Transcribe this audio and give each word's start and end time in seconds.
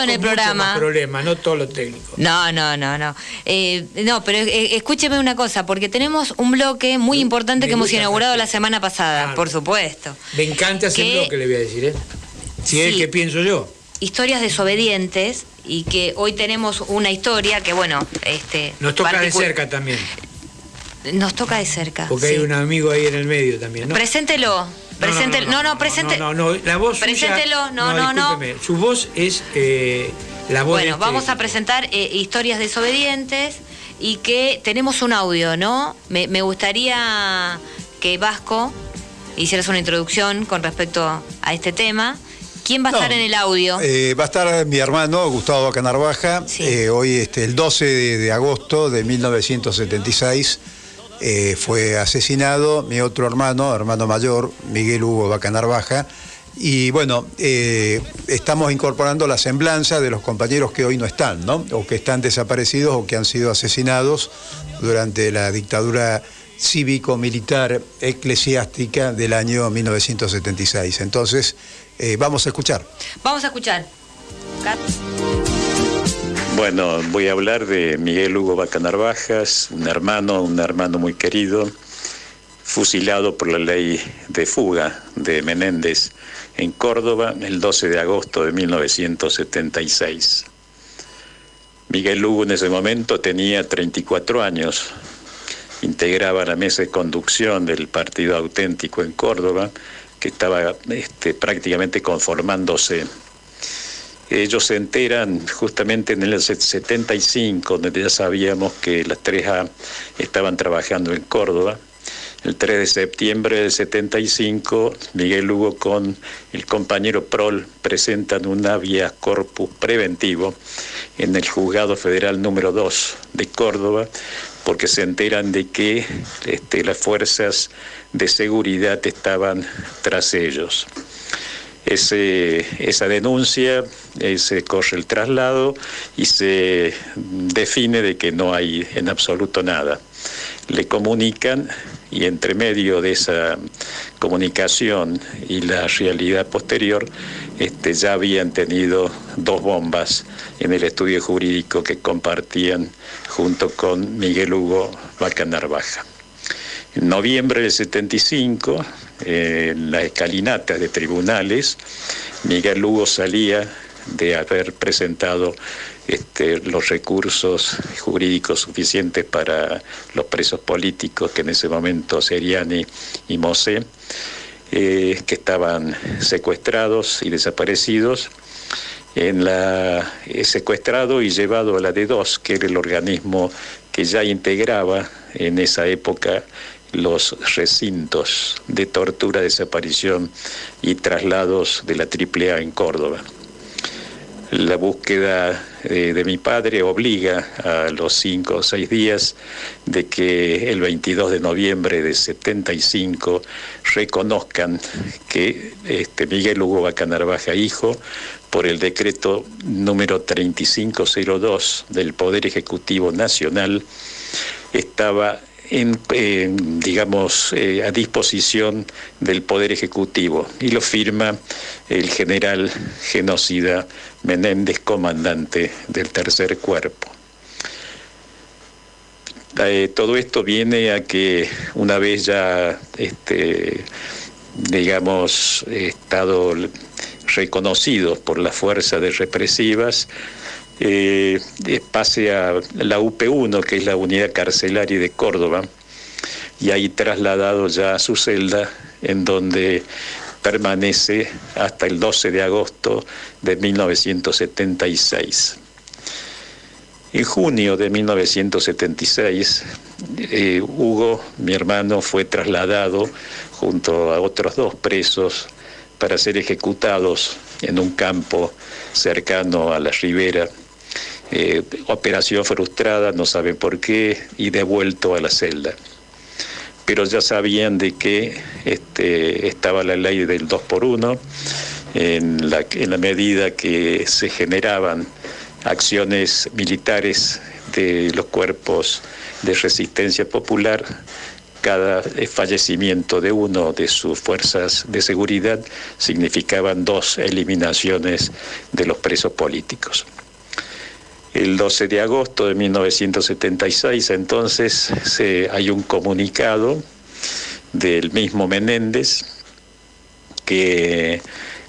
en 0.00 0.10
el 0.10 0.20
programa. 0.20 0.74
problema, 0.76 1.22
no 1.22 1.34
todo 1.34 1.56
lo 1.56 1.68
técnico. 1.68 2.12
No, 2.18 2.52
no, 2.52 2.76
no, 2.76 2.96
no. 2.98 3.16
Eh, 3.44 3.84
no, 4.04 4.22
pero 4.22 4.38
eh, 4.38 4.76
escúcheme 4.76 5.18
una 5.18 5.34
cosa, 5.34 5.66
porque 5.66 5.88
tenemos 5.88 6.34
un 6.36 6.52
bloque 6.52 6.98
muy 6.98 7.18
importante 7.18 7.66
que 7.66 7.72
hemos 7.72 7.92
inaugurado 7.92 8.36
la 8.36 8.46
semana 8.46 8.80
pasada, 8.80 9.34
por 9.34 9.50
supuesto. 9.50 10.16
Me 10.36 10.44
encanta 10.44 10.86
ese 10.86 11.02
bloque, 11.14 11.36
le 11.36 11.46
voy 11.46 11.56
a 11.56 11.58
decir, 11.58 11.84
¿eh? 11.86 11.94
Si 12.62 12.80
es 12.80 12.94
que 12.94 13.08
pienso 13.08 13.42
yo. 13.42 13.68
Historias 13.98 14.40
desobedientes 14.40 15.46
y 15.64 15.82
que 15.82 16.12
hoy 16.14 16.32
tenemos 16.32 16.84
una 16.86 17.10
historia 17.10 17.60
que, 17.60 17.72
bueno, 17.72 17.98
este. 18.24 18.74
Nos 18.78 18.94
toca 18.94 19.20
de 19.20 19.32
cerca 19.32 19.68
también. 19.68 19.98
Nos 21.14 21.34
toca 21.34 21.58
de 21.58 21.66
cerca. 21.66 22.06
Porque 22.08 22.26
hay 22.26 22.38
un 22.38 22.52
amigo 22.52 22.92
ahí 22.92 23.06
en 23.06 23.16
el 23.16 23.24
medio 23.24 23.58
también, 23.58 23.88
¿no? 23.88 23.96
Preséntelo. 23.96 24.68
No, 25.00 25.62
no, 25.62 25.78
presente. 25.78 26.18
No, 26.18 26.34
no, 26.34 26.54
la 26.54 26.76
voz. 26.76 26.98
Preséntelo, 26.98 27.70
no, 27.70 27.92
no, 27.92 28.12
no. 28.12 28.38
Su 28.60 28.76
voz 28.76 29.08
es 29.14 29.42
eh, 29.54 30.10
la 30.48 30.62
voz. 30.62 30.78
Bueno, 30.80 30.94
este 30.94 31.00
vamos 31.00 31.28
a 31.28 31.36
presentar 31.36 31.88
eh, 31.92 32.10
historias 32.12 32.58
desobedientes 32.58 33.56
y 34.00 34.16
que 34.16 34.60
tenemos 34.62 35.02
un 35.02 35.12
audio, 35.12 35.56
¿no? 35.56 35.96
Me, 36.08 36.42
gustaría 36.42 37.58
que 38.00 38.18
Vasco 38.18 38.72
hicieras 39.36 39.68
una 39.68 39.78
introducción 39.78 40.44
con 40.44 40.62
respecto 40.62 41.04
a 41.42 41.54
este 41.54 41.72
tema. 41.72 42.16
¿Quién 42.64 42.84
va 42.84 42.90
a 42.90 42.92
estar 42.92 43.12
en 43.12 43.20
el 43.20 43.32
audio? 43.32 43.80
Eh, 43.80 44.14
va 44.14 44.24
a 44.24 44.26
estar 44.26 44.66
mi 44.66 44.76
hermano 44.76 45.30
Gustavo 45.30 45.72
Canarvaja, 45.72 46.44
hoy 46.92 47.14
este, 47.16 47.44
el 47.44 47.56
12 47.56 47.84
de 48.18 48.32
agosto 48.32 48.90
de 48.90 49.04
1976 49.04 50.58
eh, 51.20 51.56
fue 51.56 51.98
asesinado 51.98 52.82
mi 52.82 53.00
otro 53.00 53.26
hermano, 53.26 53.74
hermano 53.74 54.06
mayor, 54.06 54.52
Miguel 54.70 55.02
Hugo 55.02 55.28
Bacanar 55.28 55.66
Baja. 55.66 56.06
Y 56.56 56.90
bueno, 56.90 57.26
eh, 57.38 58.00
estamos 58.26 58.72
incorporando 58.72 59.26
la 59.26 59.38
semblanza 59.38 60.00
de 60.00 60.10
los 60.10 60.22
compañeros 60.22 60.72
que 60.72 60.84
hoy 60.84 60.96
no 60.96 61.06
están, 61.06 61.46
¿no? 61.46 61.64
O 61.70 61.86
que 61.86 61.94
están 61.94 62.20
desaparecidos 62.20 62.96
o 62.96 63.06
que 63.06 63.16
han 63.16 63.24
sido 63.24 63.50
asesinados 63.50 64.30
durante 64.80 65.30
la 65.30 65.52
dictadura 65.52 66.22
cívico-militar 66.58 67.80
eclesiástica 68.00 69.12
del 69.12 69.32
año 69.32 69.70
1976. 69.70 71.00
Entonces, 71.00 71.54
eh, 71.98 72.16
vamos 72.16 72.46
a 72.46 72.48
escuchar. 72.48 72.84
Vamos 73.22 73.44
a 73.44 73.48
escuchar. 73.48 73.86
Bueno, 76.58 77.00
voy 77.12 77.28
a 77.28 77.32
hablar 77.32 77.66
de 77.66 77.98
Miguel 77.98 78.36
Hugo 78.36 78.56
Bacanarvajas, 78.56 79.68
un 79.70 79.86
hermano, 79.86 80.42
un 80.42 80.58
hermano 80.58 80.98
muy 80.98 81.14
querido, 81.14 81.70
fusilado 82.64 83.38
por 83.38 83.46
la 83.46 83.60
ley 83.60 84.02
de 84.26 84.44
fuga 84.44 85.04
de 85.14 85.42
Menéndez 85.42 86.10
en 86.56 86.72
Córdoba 86.72 87.32
el 87.40 87.60
12 87.60 87.90
de 87.90 88.00
agosto 88.00 88.44
de 88.44 88.50
1976. 88.50 90.46
Miguel 91.90 92.24
Hugo 92.24 92.42
en 92.42 92.50
ese 92.50 92.68
momento 92.68 93.20
tenía 93.20 93.68
34 93.68 94.42
años, 94.42 94.90
integraba 95.82 96.44
la 96.44 96.56
mesa 96.56 96.82
de 96.82 96.90
conducción 96.90 97.66
del 97.66 97.86
Partido 97.86 98.36
Auténtico 98.36 99.04
en 99.04 99.12
Córdoba, 99.12 99.70
que 100.18 100.26
estaba 100.26 100.74
este, 100.88 101.34
prácticamente 101.34 102.02
conformándose 102.02 103.06
ellos 104.30 104.66
se 104.66 104.76
enteran 104.76 105.46
justamente 105.48 106.12
en 106.12 106.22
el 106.22 106.40
75, 106.40 107.78
donde 107.78 108.02
ya 108.02 108.10
sabíamos 108.10 108.74
que 108.74 109.04
las 109.04 109.18
3A 109.22 109.68
estaban 110.18 110.56
trabajando 110.56 111.14
en 111.14 111.22
Córdoba. 111.22 111.78
El 112.44 112.54
3 112.54 112.78
de 112.78 112.86
septiembre 112.86 113.60
del 113.60 113.72
75, 113.72 114.94
Miguel 115.14 115.50
Hugo 115.50 115.76
con 115.76 116.16
el 116.52 116.66
compañero 116.66 117.24
Prol 117.24 117.66
presentan 117.82 118.46
un 118.46 118.68
vía 118.80 119.12
corpus 119.18 119.70
preventivo 119.78 120.54
en 121.16 121.34
el 121.34 121.48
juzgado 121.48 121.96
federal 121.96 122.40
número 122.40 122.70
2 122.70 123.16
de 123.32 123.46
Córdoba, 123.46 124.08
porque 124.62 124.86
se 124.86 125.02
enteran 125.02 125.50
de 125.50 125.68
que 125.68 126.06
este, 126.46 126.84
las 126.84 126.98
fuerzas 126.98 127.70
de 128.12 128.28
seguridad 128.28 129.04
estaban 129.04 129.66
tras 130.02 130.32
ellos 130.34 130.86
esa 131.90 133.08
denuncia, 133.08 133.84
se 134.36 134.62
corre 134.64 134.96
el 134.96 135.06
traslado 135.06 135.74
y 136.16 136.26
se 136.26 136.94
define 137.16 138.02
de 138.02 138.16
que 138.16 138.32
no 138.32 138.54
hay 138.54 138.86
en 138.94 139.08
absoluto 139.08 139.62
nada. 139.62 140.00
Le 140.68 140.86
comunican 140.86 141.68
y 142.10 142.24
entre 142.24 142.54
medio 142.54 143.00
de 143.00 143.12
esa 143.12 143.58
comunicación 144.18 145.20
y 145.48 145.60
la 145.62 145.86
realidad 145.88 146.46
posterior, 146.46 147.06
este, 147.58 147.92
ya 147.94 148.14
habían 148.14 148.52
tenido 148.52 149.10
dos 149.36 149.62
bombas 149.62 150.24
en 150.58 150.72
el 150.72 150.84
estudio 150.84 151.20
jurídico 151.20 151.82
que 151.82 151.98
compartían 151.98 152.90
junto 153.28 153.70
con 153.70 154.18
Miguel 154.18 154.54
Hugo 154.54 154.90
Bacanar 155.20 155.68
Baja. 155.68 156.04
En 156.94 157.08
noviembre 157.08 157.60
del 157.60 157.70
75, 157.70 158.84
en 159.24 159.90
la 159.90 160.02
escalinata 160.02 160.78
de 160.78 160.88
tribunales, 160.88 161.76
Miguel 162.44 162.78
Lugo 162.80 163.06
salía 163.06 163.68
de 164.06 164.36
haber 164.36 164.72
presentado 164.72 165.54
este, 166.06 166.58
los 166.60 166.88
recursos 166.88 167.76
jurídicos 168.00 168.60
suficientes 168.60 169.24
para 169.24 169.82
los 170.14 170.24
presos 170.26 170.60
políticos, 170.60 171.32
que 171.32 171.42
en 171.42 171.50
ese 171.50 171.68
momento 171.68 172.22
Seriani 172.22 172.86
y 173.28 173.38
Mosé, 173.38 173.84
eh, 174.72 175.20
que 175.26 175.34
estaban 175.34 175.96
secuestrados 176.20 177.22
y 177.22 177.30
desaparecidos, 177.30 178.30
en 179.14 179.44
la, 179.44 180.12
eh, 180.26 180.44
secuestrado 180.44 181.22
y 181.22 181.30
llevado 181.30 181.76
a 181.76 181.80
la 181.80 181.92
D2, 181.92 182.38
que 182.38 182.54
era 182.54 182.66
el 182.66 182.76
organismo 182.76 183.50
que 183.90 184.04
ya 184.04 184.22
integraba 184.22 185.10
en 185.34 185.58
esa 185.58 185.86
época 185.86 186.44
los 186.92 187.36
recintos 187.54 188.56
de 188.66 188.86
tortura, 188.86 189.40
desaparición 189.40 190.30
y 190.82 190.94
traslados 190.94 191.82
de 191.86 191.96
la 191.96 192.04
AAA 192.04 192.60
en 192.60 192.70
Córdoba. 192.70 193.22
La 194.50 194.76
búsqueda 194.76 195.62
eh, 195.84 196.14
de 196.14 196.24
mi 196.24 196.38
padre 196.38 196.82
obliga 196.82 197.46
a 197.62 197.90
los 197.90 198.14
cinco 198.14 198.56
o 198.56 198.62
seis 198.62 198.88
días 198.88 199.36
de 199.84 200.06
que 200.06 200.70
el 200.70 200.80
22 200.80 201.32
de 201.32 201.40
noviembre 201.40 202.00
de 202.00 202.14
75 202.14 203.42
reconozcan 203.94 204.80
que 205.28 205.74
este, 205.84 206.26
Miguel 206.26 206.62
Hugo 206.62 206.80
Bacanar 206.80 207.26
Baja, 207.26 207.54
hijo, 207.54 207.94
por 208.48 208.66
el 208.66 208.78
decreto 208.78 209.44
número 209.64 210.22
3502 210.22 211.84
del 211.90 212.14
Poder 212.14 212.46
Ejecutivo 212.46 213.12
Nacional, 213.12 213.82
estaba 214.72 215.40
digamos, 215.70 217.52
eh, 217.52 217.84
a 217.84 217.90
disposición 217.90 218.86
del 219.20 219.42
Poder 219.42 219.72
Ejecutivo 219.72 220.46
y 220.60 220.68
lo 220.68 220.80
firma 220.80 221.36
el 221.88 222.08
general 222.10 222.70
genocida 223.02 223.86
Menéndez, 224.22 224.80
comandante 224.80 225.70
del 225.88 226.08
Tercer 226.08 226.56
Cuerpo. 226.58 227.10
Eh, 229.58 229.90
todo 229.94 230.16
esto 230.16 230.42
viene 230.42 230.92
a 230.92 231.04
que 231.04 231.48
una 231.74 231.98
vez 231.98 232.26
ya, 232.26 232.78
este, 232.96 233.84
digamos, 234.54 235.64
estado 235.68 236.54
reconocidos 237.34 238.18
por 238.18 238.38
las 238.38 238.54
fuerzas 238.54 239.00
de 239.00 239.10
represivas, 239.10 240.08
eh, 240.80 241.40
pase 241.90 242.34
a 242.34 242.54
la 242.74 243.00
UP1, 243.00 243.64
que 243.64 243.76
es 243.76 243.84
la 243.84 243.96
unidad 243.96 244.32
carcelaria 244.32 244.98
de 244.98 245.10
Córdoba, 245.10 245.62
y 246.60 246.70
ahí 246.70 246.88
trasladado 246.88 247.68
ya 247.68 247.94
a 247.94 247.98
su 247.98 248.16
celda, 248.16 248.70
en 249.02 249.24
donde 249.24 249.82
permanece 250.42 251.30
hasta 251.56 251.86
el 251.86 252.00
12 252.00 252.30
de 252.30 252.42
agosto 252.42 253.04
de 253.42 253.56
1976. 253.56 255.58
En 257.12 257.24
junio 257.24 257.76
de 257.76 257.90
1976, 257.90 259.64
eh, 260.18 260.62
Hugo, 260.62 261.22
mi 261.38 261.54
hermano, 261.54 262.02
fue 262.02 262.24
trasladado 262.24 263.08
junto 263.52 264.12
a 264.12 264.20
otros 264.20 264.56
dos 264.56 264.74
presos 264.74 265.48
para 265.98 266.18
ser 266.18 266.36
ejecutados 266.36 267.36
en 267.62 267.78
un 267.78 267.92
campo 267.92 268.52
cercano 268.92 269.72
a 269.72 269.80
la 269.80 269.90
ribera 269.90 270.48
eh, 271.30 271.62
operación 271.86 272.44
frustrada, 272.44 273.12
no 273.12 273.26
saben 273.26 273.56
por 273.56 273.80
qué, 273.80 274.18
y 274.36 274.50
devuelto 274.50 275.14
a 275.14 275.20
la 275.20 275.30
celda. 275.30 275.74
Pero 276.84 277.04
ya 277.04 277.20
sabían 277.20 277.76
de 277.76 277.92
que 277.92 278.40
este, 278.64 279.46
estaba 279.46 279.84
la 279.84 279.96
ley 279.96 280.24
del 280.24 280.48
2 280.48 280.62
por 280.62 280.84
1 280.84 281.18
en 281.94 282.50
la, 282.50 282.64
en 282.70 282.90
la 282.90 282.98
medida 282.98 283.50
que 283.50 284.06
se 284.06 284.30
generaban 284.30 285.06
acciones 285.64 286.48
militares 286.54 287.42
de 287.74 288.10
los 288.14 288.26
cuerpos 288.26 289.02
de 289.42 289.54
resistencia 289.54 290.26
popular, 290.26 290.84
cada 291.60 292.02
fallecimiento 292.02 293.20
de 293.20 293.32
uno 293.32 293.72
de 293.72 293.88
sus 293.88 294.18
fuerzas 294.18 294.84
de 294.88 295.02
seguridad 295.02 295.60
significaban 295.98 296.84
dos 296.84 297.18
eliminaciones 297.18 298.30
de 298.72 298.86
los 298.86 298.96
presos 298.98 299.32
políticos. 299.32 300.06
El 301.34 301.56
12 301.56 301.88
de 301.88 302.00
agosto 302.00 302.46
de 302.46 302.54
1976 302.54 304.10
entonces 304.10 304.92
se, 305.04 305.48
hay 305.52 305.70
un 305.70 305.82
comunicado 305.82 306.82
del 307.72 308.10
mismo 308.12 308.48
Menéndez 308.48 309.24
que 310.44 311.20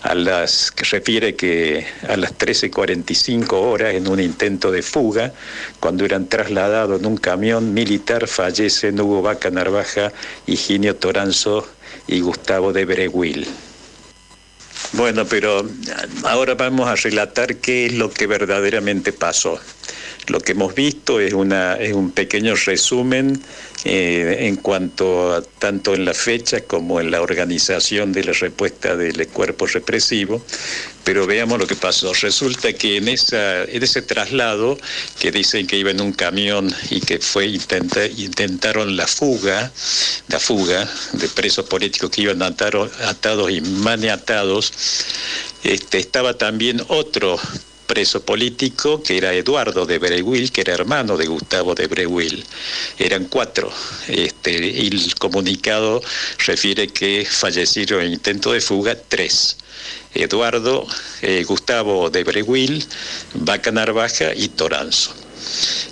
a 0.01 0.15
las 0.15 0.71
que 0.71 0.85
refiere 0.85 1.35
que 1.35 1.85
a 2.07 2.15
las 2.15 2.37
13:45 2.37 3.53
horas 3.53 3.95
en 3.95 4.07
un 4.07 4.19
intento 4.19 4.71
de 4.71 4.81
fuga, 4.81 5.33
cuando 5.79 6.05
eran 6.05 6.27
trasladados 6.27 6.99
en 6.99 7.05
un 7.05 7.17
camión 7.17 7.73
militar, 7.73 8.27
fallecen 8.27 8.99
Hugo 8.99 9.21
Vaca 9.21 9.51
Narvaja, 9.51 10.13
Higinio 10.47 10.95
Toranzo 10.95 11.67
y 12.07 12.21
Gustavo 12.21 12.71
de 12.71 12.85
Breguil. 12.85 13.47
Bueno, 14.93 15.25
pero 15.25 15.67
ahora 16.23 16.55
vamos 16.55 16.87
a 16.87 16.95
relatar 16.95 17.57
qué 17.57 17.85
es 17.85 17.93
lo 17.93 18.09
que 18.09 18.27
verdaderamente 18.27 19.13
pasó. 19.13 19.59
Lo 20.29 20.39
que 20.39 20.51
hemos 20.51 20.75
visto 20.75 21.19
es, 21.19 21.33
un 21.33 22.11
pequeño 22.11 22.53
resumen 22.55 23.41
eh, 23.83 24.37
en 24.41 24.57
cuanto 24.57 25.33
a 25.33 25.41
tanto 25.41 25.95
en 25.95 26.05
la 26.05 26.13
fecha 26.13 26.61
como 26.61 26.99
en 26.99 27.09
la 27.09 27.21
organización 27.21 28.11
de 28.11 28.23
la 28.25 28.33
respuesta 28.33 28.95
del 28.95 29.27
cuerpo 29.29 29.65
represivo, 29.65 30.43
pero 31.03 31.25
veamos 31.25 31.57
lo 31.57 31.65
que 31.65 31.75
pasó. 31.75 32.13
Resulta 32.13 32.73
que 32.73 32.97
en, 32.97 33.07
ese 33.07 34.01
traslado, 34.03 34.77
que 35.19 35.31
dicen 35.31 35.65
que 35.65 35.77
iba 35.77 35.89
en 35.89 36.01
un 36.01 36.13
camión 36.13 36.71
y 36.91 37.01
que 37.01 37.17
fue 37.17 37.47
intentaron 37.47 38.95
la 38.95 39.07
fuga, 39.07 39.71
la 40.27 40.39
fuga 40.39 40.87
de 41.13 41.27
presos 41.29 41.65
políticos 41.65 42.11
que 42.11 42.21
iban 42.21 42.43
atados 42.43 43.51
y 43.51 43.61
maniatados, 43.61 44.73
este, 45.63 45.97
estaba 45.97 46.35
también 46.35 46.83
otro 46.87 47.39
preso 47.89 48.21
político, 48.21 49.01
que 49.01 49.17
era 49.17 49.33
Eduardo 49.33 49.87
de 49.87 49.97
Breguil, 49.97 50.51
que 50.51 50.61
era 50.61 50.75
hermano 50.75 51.17
de 51.17 51.25
Gustavo 51.25 51.73
de 51.73 51.87
Breguil. 51.87 52.45
Eran 52.99 53.25
cuatro. 53.25 53.73
Este, 54.07 54.85
el 54.85 55.15
comunicado 55.15 55.99
refiere 56.45 56.87
que 56.87 57.27
fallecieron 57.29 58.03
en 58.03 58.13
intento 58.13 58.51
de 58.51 58.61
fuga 58.61 58.95
tres. 58.95 59.57
Eduardo, 60.13 60.85
eh, 61.23 61.43
Gustavo 61.43 62.11
de 62.11 62.23
Breguil, 62.23 62.85
Vaca 63.33 63.71
Narvaja 63.71 64.35
y 64.35 64.49
Toranzo. 64.49 65.11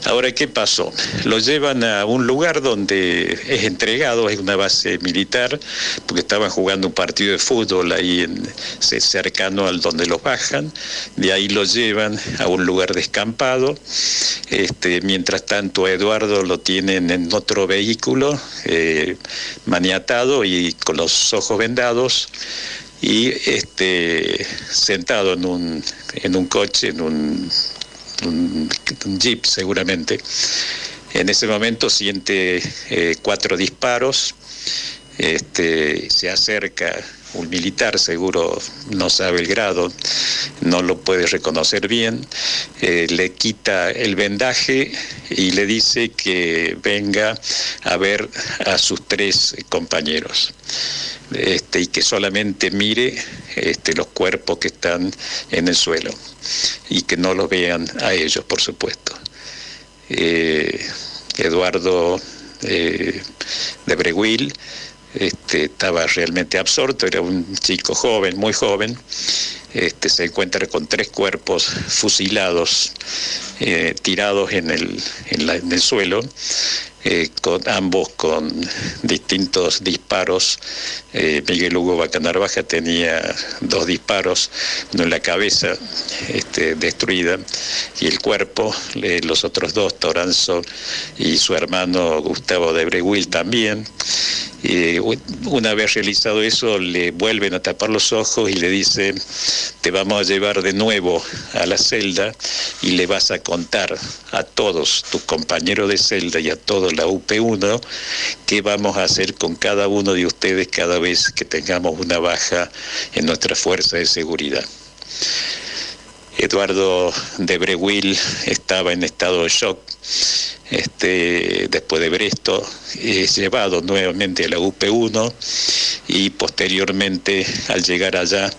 Ahora, 0.06 0.32
¿qué 0.32 0.48
pasó? 0.48 0.94
Lo 1.26 1.40
llevan 1.40 1.84
a 1.84 2.06
un 2.06 2.28
lugar 2.28 2.62
donde 2.62 3.40
es 3.48 3.64
entregado, 3.64 4.30
es 4.30 4.40
una 4.40 4.56
base 4.56 4.98
militar, 5.00 5.60
porque 6.06 6.22
estaban 6.22 6.50
jugando 6.50 6.88
un 6.88 6.94
partido 6.94 7.32
de 7.32 7.40
fútbol 7.40 7.92
ahí 7.92 8.26
cercano 8.80 9.68
al 9.68 9.82
donde 9.82 10.06
los 10.06 10.22
bajan, 10.22 10.72
de 11.16 11.34
ahí 11.34 11.50
lo 11.50 11.64
llevan 11.64 12.20
a 12.40 12.48
un 12.48 12.66
lugar 12.66 12.94
descampado, 12.94 13.78
este, 14.50 15.02
mientras 15.02 15.46
tanto 15.46 15.86
a 15.86 15.92
Eduardo 15.92 16.44
lo 16.44 16.60
tienen 16.60 17.10
en 17.10 17.34
otro 17.34 17.68
vehículo, 17.68 18.40
eh, 18.66 19.18
maniatado 19.66 20.46
y 20.46 20.74
con 20.74 20.98
los 20.98 21.34
ojos 21.34 21.58
vendados, 21.58 22.30
y 23.02 23.28
este, 23.50 24.46
sentado 24.72 25.34
en 25.34 25.46
un, 25.46 25.84
en 26.14 26.36
un 26.36 26.48
coche, 26.48 26.90
en 26.90 27.02
un 27.02 27.52
un, 28.26 28.70
jeep 29.20 29.46
seguramente. 29.46 30.20
En 31.14 31.30
ese 31.30 31.48
momento 31.48 31.90
siente 31.90 32.62
eh, 32.90 33.16
cuatro 33.22 33.58
disparos, 33.58 34.36
este, 35.18 36.10
se 36.10 36.30
acerca 36.30 36.96
un 37.34 37.50
militar, 37.50 38.00
seguro 38.00 38.60
no 38.92 39.10
sabe 39.10 39.40
el 39.40 39.48
grado, 39.48 39.92
no 40.62 40.82
lo 40.82 40.98
puede 40.98 41.28
reconocer 41.28 41.88
bien, 41.88 42.26
eh, 42.82 43.08
le 43.10 43.34
quita 43.34 43.92
el 43.92 44.16
vendaje 44.16 44.92
y 45.30 45.52
le 45.52 45.66
dice 45.66 46.10
que 46.10 46.78
venga 46.82 47.38
a 47.84 47.98
ver 47.98 48.30
a 48.66 48.78
sus 48.78 49.08
tres 49.08 49.56
compañeros. 49.70 50.54
Este, 51.34 51.82
y 51.82 51.88
que 51.88 52.02
solamente 52.02 52.72
mire 52.72 53.14
este, 53.56 53.94
los 53.94 54.08
cuerpos 54.08 54.60
que 54.60 54.70
están 54.70 55.12
en 55.52 55.68
el 55.68 55.76
suelo 55.76 56.10
y 56.90 57.02
que 57.02 57.18
no 57.18 57.34
los 57.34 57.50
vean 57.50 57.86
a 58.02 58.14
ellos, 58.14 58.46
por 58.46 58.62
supuesto. 58.62 59.14
Eh, 60.10 60.88
Eduardo 61.38 62.20
eh, 62.62 63.22
de 63.86 63.96
Breguil 63.96 64.54
este, 65.20 65.66
estaba 65.66 66.06
realmente 66.08 66.58
absorto, 66.58 67.06
era 67.06 67.22
un 67.22 67.56
chico 67.56 67.96
joven, 67.96 68.38
muy 68.38 68.54
joven, 68.54 68.98
este, 69.74 70.10
se 70.10 70.26
encuentra 70.26 70.66
con 70.68 70.88
tres 70.88 71.10
cuerpos 71.10 71.66
fusilados, 71.66 72.92
eh, 73.60 73.96
tirados 74.02 74.52
en 74.54 74.72
el, 74.72 75.02
en 75.30 75.72
el 75.72 75.82
suelo, 75.82 76.22
eh, 77.04 77.30
con, 77.42 77.62
ambos 77.70 78.10
con 78.18 78.52
distintos 79.04 79.84
disparos. 79.84 80.60
Eh, 81.14 81.42
Miguel 81.48 81.78
Hugo 81.78 81.96
Bacanarvaja 81.96 82.64
tenía 82.64 83.36
dos 83.62 83.86
disparos, 83.86 84.50
uno 84.94 85.04
en 85.04 85.12
la 85.12 85.20
cabeza 85.20 85.74
este, 86.28 86.76
destruida 86.76 87.38
y 88.02 88.08
el 88.08 88.20
cuerpo, 88.20 88.76
los 89.24 89.46
otros 89.46 89.74
dos, 89.74 89.98
Toranzo 90.00 90.62
y 91.18 91.38
su 91.38 91.56
hermano 91.56 92.22
Gustavo 92.22 92.74
de 92.74 92.86
Breguil 92.86 93.30
también. 93.30 93.88
Y 94.70 95.00
una 95.46 95.74
vez 95.76 95.94
realizado 95.94 96.44
eso, 96.44 96.78
le 96.78 97.12
vuelven 97.12 97.54
a 97.54 97.62
tapar 97.62 97.90
los 97.90 98.12
ojos 98.12 98.50
y 98.50 98.54
le 98.54 98.70
dicen, 98.70 99.18
te 99.80 99.92
vamos 99.92 100.20
a 100.20 100.24
llevar 100.24 100.62
de 100.62 100.74
nuevo 100.74 101.24
a 101.54 101.66
la 101.66 101.78
celda 101.78 102.36
y 102.82 102.92
le 102.92 103.08
vas 103.08 103.32
a 103.32 103.40
contar 103.40 103.98
a 104.32 104.44
todos 104.44 105.06
tus 105.10 105.22
compañeros 105.22 105.88
de 105.88 105.98
celda 105.98 106.42
y 106.42 106.50
a 106.50 106.58
toda 106.58 106.92
la 106.92 107.06
UP1 107.08 107.80
qué 108.46 108.62
vamos 108.62 108.98
a 108.98 109.06
hacer 109.06 109.36
con 109.36 109.56
cada 109.56 109.88
uno 109.88 110.14
de 110.14 110.26
ustedes 110.26 110.68
cada 110.68 111.00
vez 111.00 111.32
que 111.32 111.46
tengamos 111.46 111.98
una 111.98 112.20
baja 112.20 112.70
en 113.14 113.26
nuestra 113.26 113.56
fuerza 113.56 113.96
de 113.96 114.06
seguridad. 114.06 114.66
Eduardo 116.38 117.14
de 117.38 117.58
Breguil 117.58 118.20
estaba 118.46 118.92
en 118.92 119.04
estado 119.04 119.44
de 119.44 119.50
shock 119.50 119.80
este, 120.70 121.68
después 121.70 122.02
de 122.02 122.10
Bresto, 122.10 122.66
es 123.02 123.36
llevado 123.36 123.82
nuevamente 123.82 124.46
a 124.46 124.50
la 124.50 124.58
UP1 124.58 125.34
y 126.10 126.30
posteriormente 126.32 127.46
al 127.70 127.84
llegar 127.84 128.16
allá 128.18 128.50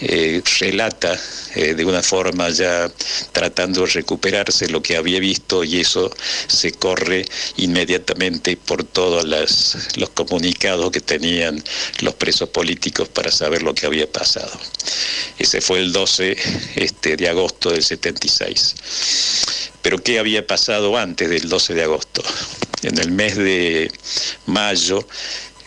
eh, 0.00 0.42
relata 0.58 1.16
eh, 1.54 1.74
de 1.74 1.84
una 1.84 2.02
forma 2.02 2.50
ya 2.50 2.90
tratando 3.30 3.82
de 3.82 3.92
recuperarse 3.92 4.68
lo 4.68 4.82
que 4.82 4.96
había 4.96 5.20
visto 5.20 5.62
y 5.62 5.80
eso 5.80 6.12
se 6.48 6.72
corre 6.72 7.24
inmediatamente 7.58 8.56
por 8.56 8.82
todos 8.82 9.24
los 9.24 10.10
comunicados 10.10 10.90
que 10.90 11.00
tenían 11.00 11.62
los 12.00 12.14
presos 12.14 12.48
políticos 12.48 13.08
para 13.08 13.30
saber 13.30 13.62
lo 13.62 13.72
que 13.74 13.86
había 13.86 14.10
pasado. 14.10 14.50
Ese 15.38 15.60
fue 15.60 15.78
el 15.78 15.92
12 15.92 16.36
este, 16.76 17.16
de 17.16 17.28
agosto 17.28 17.70
del 17.70 17.84
76. 17.84 18.74
Pero 19.84 20.02
¿qué 20.02 20.18
había 20.18 20.46
pasado 20.46 20.96
antes 20.96 21.28
del 21.28 21.46
12 21.46 21.74
de 21.74 21.82
agosto? 21.82 22.22
En 22.82 22.96
el 22.98 23.10
mes 23.10 23.36
de 23.36 23.92
mayo, 24.46 25.06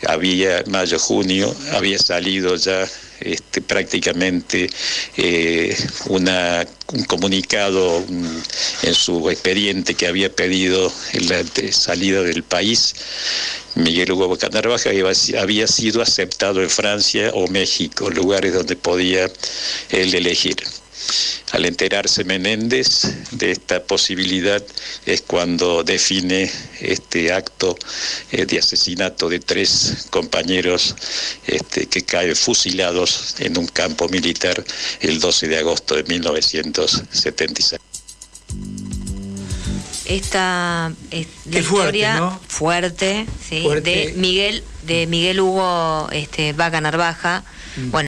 había 0.07 0.63
mayo, 0.65 0.97
junio, 0.97 1.55
había 1.73 1.99
salido 1.99 2.55
ya 2.55 2.87
este, 3.19 3.61
prácticamente 3.61 4.71
eh, 5.17 5.77
una, 6.07 6.65
un 6.93 7.03
comunicado 7.03 8.03
en 8.81 8.95
su 8.95 9.29
expediente 9.29 9.93
que 9.93 10.07
había 10.07 10.31
pedido 10.35 10.91
la 11.29 11.43
salida 11.71 12.23
del 12.23 12.41
país. 12.41 12.95
Miguel 13.75 14.13
Hugo 14.13 14.35
Canarvaja 14.35 14.89
había 15.39 15.67
sido 15.67 16.01
aceptado 16.01 16.63
en 16.63 16.71
Francia 16.71 17.29
o 17.35 17.47
México, 17.49 18.09
lugares 18.09 18.51
donde 18.55 18.75
podía 18.75 19.29
él 19.91 20.15
elegir. 20.15 20.57
Al 21.51 21.65
enterarse 21.65 22.23
Menéndez 22.23 23.03
de 23.31 23.51
esta 23.51 23.83
posibilidad 23.83 24.63
es 25.05 25.21
cuando 25.21 25.83
define 25.83 26.51
este 26.81 27.31
acto 27.31 27.77
eh, 28.31 28.45
de 28.45 28.59
asesinato 28.59 29.29
de 29.29 29.39
tres 29.39 30.07
compañeros 30.09 30.95
este, 31.45 31.87
que 31.87 32.03
caen 32.03 32.35
fusilados 32.35 33.35
en 33.39 33.57
un 33.57 33.67
campo 33.67 34.09
militar 34.09 34.63
el 34.99 35.19
12 35.19 35.47
de 35.47 35.57
agosto 35.57 35.95
de 35.95 36.03
1976 36.03 37.79
esta 40.07 40.93
es 41.11 41.27
la 41.45 41.59
historia 41.59 42.39
fuerte, 42.47 43.25
de 43.49 44.13
Miguel 44.15 44.63
de 44.83 45.05
Miguel 45.05 45.41
Hugo 45.41 46.07
este, 46.11 46.53
Vaca 46.53 46.79
Narvaja. 46.79 47.43
Mm. 47.75 47.91
Bueno, 47.91 48.05